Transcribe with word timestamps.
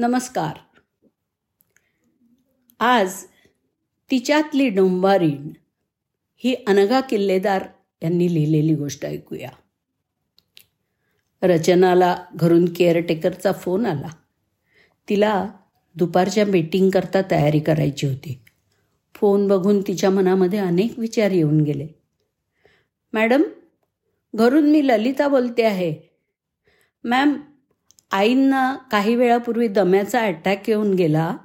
नमस्कार. 0.00 0.80
आज 2.78 3.24
तिच्यातली 4.10 4.68
डोंबारीण 4.68 5.50
ही 6.36 6.54
अनघा 6.66 7.00
किल्लेदार 7.00 7.64
यांनी 8.02 8.34
लिहिलेली 8.34 8.74
गोष्ट 8.74 9.06
ऐकूया. 9.06 9.50
रचनाला 11.42 12.24
घरून 12.34 12.72
केअरटेकरचा 12.76 13.52
फोन 13.52 13.86
आला. 13.86 14.08
तिला 15.08 15.50
दुपारच्या 15.94 16.46
मीटिंगकरता 16.46 17.22
तयारी 17.30 17.60
करायची 17.60 18.06
होती. 18.06 18.42
फोन 19.14 19.48
बघून 19.48 19.80
तिच्या 19.80 20.10
मनामध्ये 20.10 20.58
अनेक 20.58 20.98
विचार 20.98 21.30
येऊन 21.30 21.60
गेले. 21.60 21.88
मॅडम 23.12 23.42
घरून 24.34 24.70
मी 24.70 24.88
ललिता 24.88 25.28
बोलते 25.28 25.62
आहे. 25.62 25.94
मॅम 27.04 27.40
आईंना 28.10 28.76
काही 28.90 29.14
वेळापूर्वी 29.14 29.68
दम्याचा 29.68 30.20
अटॅक 30.20 30.68
येऊन 30.68 30.94
गेला 30.94 31.36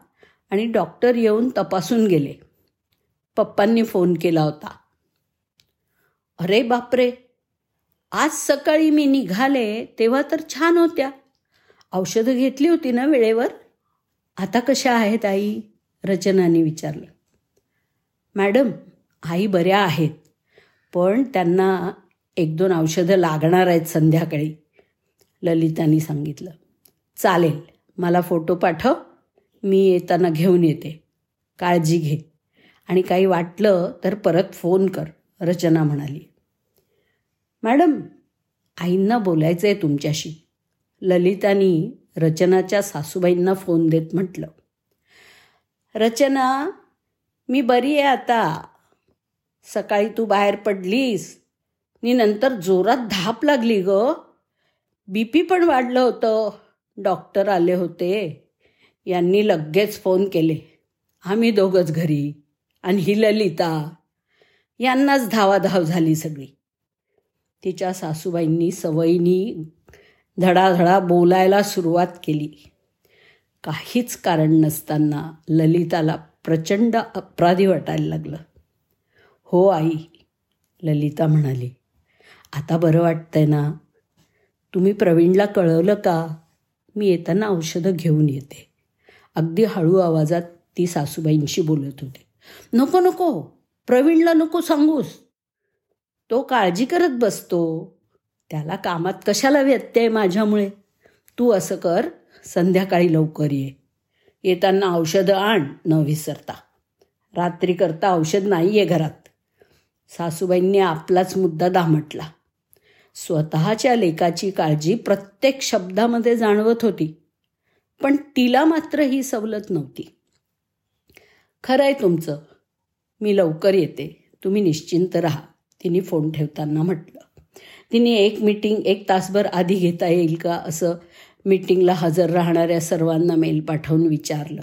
आणि 0.49 0.65
डॉक्टर 0.65 1.15
येऊन 1.15 1.49
तपासून 1.49 2.07
गेले. 2.07 2.33
पप्पांनी 3.35 3.83
फोन 3.83 4.13
केला 4.13 4.41
होता. 4.41 4.75
अरे 6.39 6.63
बापरे! 6.63 7.11
आज 8.11 8.29
सकाळी 8.31 8.89
मी 8.89 9.05
निघाले 9.05 9.85
तेव्हा 9.85 10.21
तर 10.31 10.41
छान 10.49 10.77
होत्या. 10.77 11.11
औषधं 11.93 12.35
घेतली 12.35 12.67
होती 12.67 12.91
ना 12.91 13.05
वेळेवर? 13.05 13.47
आता 14.37 14.59
कशा 14.59 14.93
आहेत 14.93 15.25
आई? 15.25 15.61
रचनाने 16.03 16.63
विचारलं. 16.63 17.05
मॅडम 18.35 18.69
आई 19.23 19.47
बऱ्या 19.47 19.79
आहेत 19.79 20.09
पण 20.93 21.23
त्यांना 21.23 21.91
एक 22.37 22.57
दोन 22.57 22.71
औषधं 22.71 23.15
लागणार 23.15 23.67
आहेत 23.67 23.85
संध्याकाळी. 23.85 24.55
ललितानी 25.43 25.99
सांगितलं. 25.99 26.51
चालेल 27.17 27.59
मला 27.97 28.21
फोटो 28.21 28.55
पाठव 28.55 28.93
मी 29.63 29.89
येताना 29.89 30.29
घेऊन 30.29 30.63
येते. 30.63 31.03
काळजी 31.59 31.97
घे. 31.97 32.17
आणि 32.87 33.01
काही 33.01 33.25
वाटलं 33.25 33.93
तर 34.03 34.15
परत 34.15 34.53
फोन 34.53 34.89
कर 34.89 35.03
रचना 35.41 35.83
म्हणाली. 35.83 36.19
मॅडम 37.63 38.01
आईंना 38.81 39.17
बोलायचं 39.17 39.67
आहे 39.67 39.81
तुमच्याशी. 39.81 40.47
ललितानी 41.01 41.91
रचनाच्या 42.17 42.81
सासूबाईंना 42.81 43.53
फोन 43.53 43.87
देत 43.87 44.07
म्हटलं. 44.13 44.47
रचना 45.95 46.71
मी 47.49 47.61
बरी 47.61 47.93
आहे 47.93 48.07
आता. 48.07 48.67
सकाळी 49.63 50.09
तू 50.09 50.25
बाहेर 50.25 50.55
पडलीस. 50.55 51.43
नी 52.03 52.13
नंतर 52.13 52.59
जोरात 52.59 52.97
धाप 53.11 53.45
लागली 53.45 53.81
ग. 53.81 53.89
बी 55.07 55.23
पी 55.23 55.41
पण 55.41 55.63
वाढलं 55.63 55.99
होतं. 55.99 56.49
डॉक्टर 56.97 57.47
आले 57.47 57.73
होते. 57.73 58.47
यांनी 59.05 59.47
लगेच 59.47 60.03
फोन 60.03 60.29
केले. 60.29 60.57
आम्ही 61.25 61.51
दोघंच 61.51 61.91
घरी. 61.91 62.43
आणि 62.83 63.01
ही 63.01 63.21
ललिता. 63.21 63.95
यांनाच 64.79 65.29
धावाधाव 65.29 65.83
झाली 65.83 66.15
सगळी. 66.15 66.47
तिच्या 67.63 67.93
सासूबाईंनी 67.93 68.71
सवयीनी 68.71 69.55
धडाधडा 70.39 70.99
बोलायला 70.99 71.63
सुरुवात 71.63 72.07
केली. 72.23 72.51
काहीच 73.63 74.17
कारण 74.17 74.53
नसताना 74.53 75.33
ललिताला 75.49 76.15
प्रचंड 76.45 76.95
अपराधी 76.95 77.65
वाटायला 77.65 78.05
लागलं. 78.05 78.37
हो 79.43 79.67
आई 79.67 79.95
ललिता 80.83 81.27
म्हणाली. 81.27 81.69
आता 82.53 82.77
बरं 82.77 83.01
वाटतंय 83.01 83.45
ना? 83.45 83.73
तुम्ही 84.73 84.93
प्रवीणला 84.93 85.45
कळवलं 85.45 85.93
का? 85.93 86.27
मी 86.95 87.07
येताना 87.07 87.47
औषधं 87.47 87.91
घेऊन 87.95 88.29
येते. 88.29 88.69
अगदी 89.35 89.63
हळू 89.63 89.97
आवाजात 89.97 90.41
ती 90.77 90.87
सासूबाईंशी 90.87 91.61
बोलत 91.61 91.91
होती. 92.01 92.25
नको 92.73 92.99
नको 92.99 93.41
प्रवीणला 93.87 94.33
नको 94.33 94.61
सांगूस. 94.61 95.19
तो 96.29 96.41
काळजी 96.41 96.85
करत 96.85 97.09
बसतो. 97.09 97.93
त्याला 98.51 98.75
कामात 98.75 99.13
कशाला 99.27 99.61
व्यत्यय 99.61 100.09
माझ्यामुळे? 100.09 100.69
तू 101.39 101.51
असं 101.51 101.75
कर 101.75 102.07
संध्याकाळी 102.45 103.13
लवकर 103.13 103.51
ये. 103.51 103.71
येताना 104.43 104.85
औषधं 104.85 105.35
आण 105.35 105.67
न 105.85 105.93
विसरता. 105.93 106.53
रात्री 107.35 107.73
करता 107.73 108.13
औषध 108.13 108.43
नाही 108.43 108.79
आहे 108.79 108.87
घरात. 108.87 109.27
सासूबाईंनी 110.09 110.79
आपलाच 110.79 111.37
मुद्दा 111.37 111.69
दामटला. 111.69 112.29
स्वतःच्या 113.15 113.95
लेखाची 113.95 114.51
काळजी 114.51 114.95
प्रत्येक 114.95 115.61
शब्दामध्ये 115.61 116.35
जाणवत 116.35 116.75
होती. 116.81 117.17
पण 118.01 118.15
तिला 118.15 118.65
मात्र 118.65 118.99
ही 118.99 119.23
सवलत 119.23 119.69
नव्हती. 119.69 120.15
खरं 121.63 121.83
आहे 121.83 121.93
तुमचं. 121.93 122.41
मी 123.21 123.37
लवकर 123.37 123.73
येते. 123.73 124.29
तुम्ही 124.43 124.61
निश्चिंत 124.61 125.15
राहा. 125.15 125.39
तिने 125.83 126.01
फोन 126.01 126.31
ठेवताना 126.31 126.83
म्हटलं. 126.83 127.39
तिने 127.91 128.13
एक 128.13 128.39
मीटिंग 128.41 128.85
एक 128.85 129.09
तासभर 129.09 129.45
आधी 129.45 129.75
घेता 129.75 130.07
येईल 130.07 130.35
का 130.35 130.53
असं 130.53 130.93
मीटिंगला 131.45 131.93
हजर 131.93 132.29
राहणाऱ्या 132.29 132.81
सर्वांना 132.81 133.35
मेल 133.35 133.59
पाठवून 133.59 134.07
विचारलं. 134.07 134.61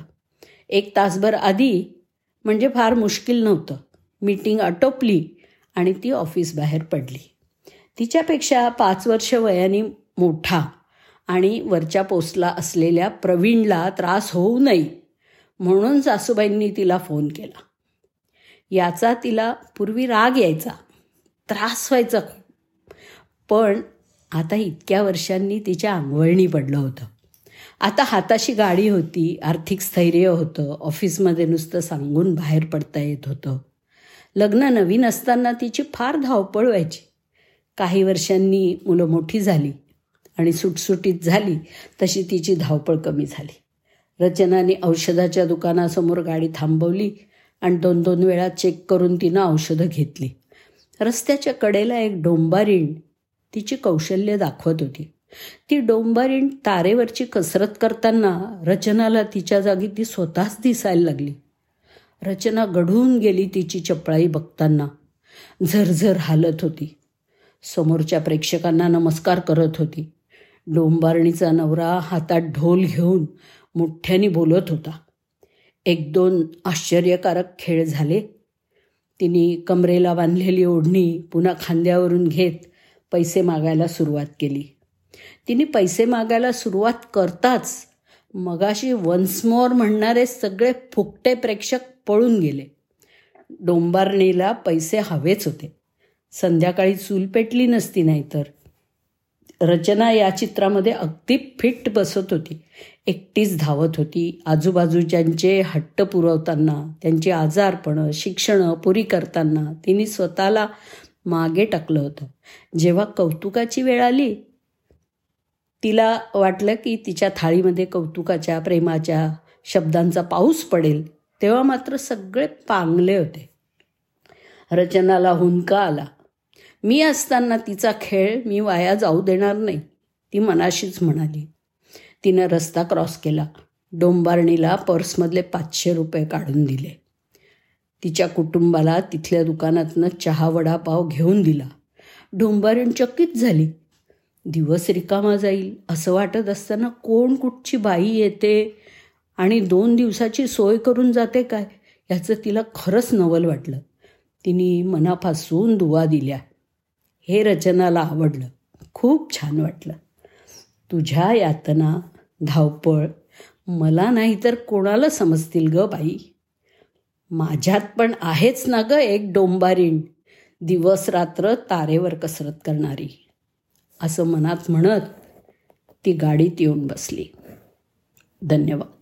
एक 0.69 0.97
तासभर 0.97 1.35
आधी 1.35 2.05
म्हणजे 2.45 2.69
फार 2.75 2.95
मुश्किल 2.95 3.43
नव्हतं. 3.43 3.77
मीटिंग 4.23 4.61
आटोपली 4.61 5.29
आणि 5.75 5.93
ती 5.93 6.11
ऑफिस 6.11 6.57
बाहेर 6.57 6.83
पडली. 6.83 7.37
तिच्यापेक्षा 8.01 8.69
पाच 8.69 9.07
वर्ष 9.07 9.35
वयाने 9.35 9.83
मोठा 10.19 10.67
आणि 11.29 11.61
वरच्या 11.61 12.03
पोस्टला 12.03 12.49
असलेल्या 12.49 13.09
प्रवीणला 13.09 13.91
त्रास 13.91 14.31
होऊ 14.33 14.59
नये 14.59 15.09
म्हणून 15.61 16.01
सासूबाईंनी 16.01 16.71
तिला 16.77 16.99
फोन 16.99 17.29
केला. 17.29 17.61
याचा 18.71 19.15
तिला 19.25 19.53
पूर्वी 19.53 20.07
राग 20.07 20.37
यायचा 20.37 20.71
त्रास 21.49 21.89
व्हायचा 21.91 22.19
पण 23.49 23.81
आता 24.33 24.57
इतक्या 24.57 25.03
वर्षांनी 25.03 25.59
तिच्या 25.59 25.95
अंगवळणी 25.95 26.47
पडलं 26.47 26.79
होतं. 26.79 27.05
आता 27.81 28.03
हाताशी 28.03 28.53
गाडी 28.53 28.89
होती 28.89 29.39
आर्थिक 29.43 29.81
स्थैर्य 29.81 30.27
होतं 30.27 30.77
ऑफिसमध्ये 30.81 31.47
नुसतं 31.47 31.81
सांगून 31.81 32.35
बाहेर 32.35 32.65
पडता 32.65 33.01
येत 33.01 33.29
होतं. 33.29 33.59
लग्न 34.37 34.63
नवीन 34.63 35.05
असताना 35.05 35.53
तिची 35.53 35.83
फार 35.95 36.17
धावपळ 36.17 36.67
व्हायची. 36.67 37.10
काही 37.81 38.03
वर्षांनी 38.03 38.77
मुलं 38.87 39.07
मोठी 39.07 39.41
झाली 39.41 39.73
आणि 40.39 40.53
सुटसुटीत 40.53 41.15
झाली 41.23 41.57
तशी 42.03 42.23
तिची 42.23 42.55
धावपळ 42.55 42.97
कमी 42.97 43.27
झाली. 43.27 43.55
रचनाने 44.25 44.75
औषधाच्या 44.83 45.45
दुकानासमोर 45.45 46.21
गाडी 46.21 46.49
थांबवली 46.55 47.11
आणि 47.61 47.77
दोन 47.77 48.03
दोन 48.03 48.23
वेळा 48.23 48.49
चेक 48.49 48.91
करून 48.91 49.17
तिनं 49.17 49.45
औषधं 49.45 49.87
घेतली. 49.87 50.29
रस्त्याच्या 51.01 51.55
कडेला 51.55 51.99
एक 51.99 52.13
डोंबारीण 52.23 52.95
तिची 53.55 53.77
कौशल्य 53.77 54.37
दाखवत 54.37 54.75
होती. 54.81 55.13
ती 55.71 55.81
डोंबारीण 55.81 56.49
तारेवरची 56.49 57.25
कसरत 57.25 57.69
करताना 57.81 58.63
रचनाला 58.67 59.23
तिच्या 59.23 59.61
जागी 59.61 59.87
ती 59.87 60.05
स्वतःच 60.05 60.57
दिसायला 60.63 61.03
लागली. 61.03 61.35
रचना 62.23 62.67
गढून 62.67 63.19
गेली 63.19 63.49
तिची 63.55 63.81
चपळाई 63.81 64.27
बघताना. 64.27 64.89
झरझर 65.67 66.17
हालत 66.17 66.63
होती. 66.63 66.95
समोरच्या 67.63 68.21
प्रेक्षकांना 68.21 68.89
नमस्कार 68.89 69.41
करत 69.41 69.71
होती. 69.79 70.13
डोंबारणीचा 70.67 71.51
नवरा 71.51 71.99
हातात 72.03 72.41
ढोल 72.41 72.85
घेऊन 72.85 73.27
मोठ्याने 73.75 74.29
बोलत 74.29 74.71
होता. 74.71 74.99
एक 75.87 76.13
दोन 76.13 76.47
आश्चर्यकारक 76.65 77.59
खेळ 77.59 77.85
झाले. 77.85 78.21
तिने 79.21 79.61
कमरेला 79.67 80.15
बांधलेली 80.15 80.65
ओढणी 80.65 81.29
पुन्हा 81.33 81.55
खांद्यावरून 81.61 82.29
घेत 82.29 82.53
पैसे 83.13 83.43
मागायला 83.43 83.87
सुरुवात 83.87 84.27
केली. 84.41 84.63
तिने 85.49 85.65
पैसे 85.65 86.05
मागायला 86.05 86.53
सुरुवात 86.53 87.07
करताच 87.15 87.87
मगाशी 88.35 88.93
वन्स 88.93 89.45
मोर 89.45 89.69
म्हणणारे 89.69 90.27
सगळे 90.27 90.73
फुकटे 90.93 91.35
प्रेक्षक 91.35 91.79
पळून 92.07 92.41
गेले. 92.41 92.65
डोंबारणीला 93.61 94.53
पैसे 94.53 94.99
हवेच 94.99 95.47
होते. 95.47 95.80
संध्याकाळी 96.33 96.97
चूल 96.97 97.27
पेटली 97.27 97.67
नसती 97.67 98.03
नाहीतर. 98.03 98.43
रचना 99.61 100.13
या 100.13 100.31
चित्रामध्ये 100.31 100.93
अगदी 100.93 101.57
फिट 101.61 101.89
बसत 101.95 102.33
होती. 102.33 102.63
एकटीच 103.07 103.61
धावत 103.61 103.89
होती. 103.97 104.43
आजूबाजूच्यांचे 104.47 105.63
हट्ट 105.65 106.03
पुरवताना 106.03 106.93
त्यांची 107.03 107.31
आजारपणं 107.31 108.11
शिक्षणं 108.11 108.75
पुरी 108.75 109.03
करताना 109.03 109.73
तिने 109.87 110.07
स्वतःला 110.07 110.69
मागे 111.27 111.65
टाकलं 111.65 112.01
होतं. 112.01 112.27
जेव्हा 112.79 113.05
कौतुकाची 113.05 113.83
वेळ 113.83 114.03
आली 114.03 114.35
तिला 115.83 116.21
वाटलं 116.35 116.75
की 116.75 116.97
तिच्या 117.07 117.31
थाळीमध्ये 117.37 117.85
कौतुकाच्या 117.85 118.59
प्रेमाच्या 118.59 119.35
शब्दांचा 119.65 120.23
पाऊस 120.23 120.65
पडेल 120.65 121.15
तेव्हा 121.15 121.63
मात्र 121.63 121.97
सगळे 121.97 122.47
पांगले 122.47 123.17
होते. 123.17 123.51
रचनाला 124.73 125.31
हुंका 125.31 125.79
आला. 125.79 126.05
मी 126.83 127.01
असताना 127.01 127.57
तिचा 127.57 127.93
खेळ 128.01 128.43
मी 128.47 128.61
वाया 128.61 128.95
जाऊ 128.95 129.23
देणार 129.23 129.57
नाही 129.57 129.81
ती 130.33 130.39
मनाशीच 130.39 131.03
म्हणाली. 131.03 131.47
तिनं 132.25 132.47
रस्ता 132.47 132.83
क्रॉस 132.83 133.17
केला. 133.17 133.47
डोंबारणीला 133.93 134.75
पर्समधले 134.75 135.43
पाचशे 135.43 135.95
रुपये 135.95 136.25
काढून 136.25 136.65
दिले. 136.65 137.01
तिच्या 138.05 138.29
कुटुंबाला 138.29 139.01
तिथल्या 139.01 139.45
दुकानातनं 139.45 140.09
चहा 140.21 140.49
वडापाव 140.49 141.09
घेऊन 141.09 141.43
दिला. 141.43 141.69
डोंबारीण 142.33 142.91
चकित 142.91 143.37
झाली. 143.37 143.71
दिवस 144.45 144.91
रिकामा 144.91 145.37
जाईल 145.37 145.77
असं 145.89 146.13
वाटत 146.13 146.49
असताना 146.49 146.89
कोण 146.89 147.35
कुठची 147.35 147.77
बाई 147.77 148.09
येते 148.09 148.77
आणि 149.37 149.61
दोन 149.61 149.97
दिवसाची 149.97 150.47
सोय 150.47 150.77
करून 150.77 151.13
जाते 151.13 151.43
काय 151.43 151.65
याचं 152.11 152.35
तिला 152.45 152.61
खरंच 152.75 153.09
नवल 153.13 153.45
वाटलं. 153.45 153.79
तिने 154.45 154.83
मनापासून 154.83 155.77
दुवा 155.77 156.05
दिल्या. 156.05 156.39
हे 157.29 157.43
रचनाला 157.43 158.01
आवडलं. 158.01 158.49
खूप 158.95 159.33
छान 159.33 159.61
वाटलं. 159.61 159.93
तुझ्या 160.93 161.33
यातना 161.33 162.01
धावपळ 162.41 163.07
मला 163.67 164.11
नाही 164.11 164.45
तर 164.45 164.55
कोणाला 164.55 165.09
समजतील 165.09 165.79
ग 165.79 165.87
बाई? 165.87 166.17
माझ्यात 167.31 167.81
पण 167.99 168.13
आहेच 168.21 168.69
ना 168.69 168.83
ग 168.83 168.93
एक 168.93 169.31
डोंबारीण. 169.33 170.01
दिवस 170.61 171.09
रात्र 171.09 171.55
तारेवर 171.55 172.15
कसरत 172.15 172.53
करणारी. 172.65 173.27
असं 174.03 174.27
मनात 174.27 174.71
म्हणत 174.71 175.01
ती 176.05 176.13
गाडीत 176.13 176.61
येऊन 176.61 176.87
बसली. 176.87 177.25
धन्यवाद. 178.43 179.00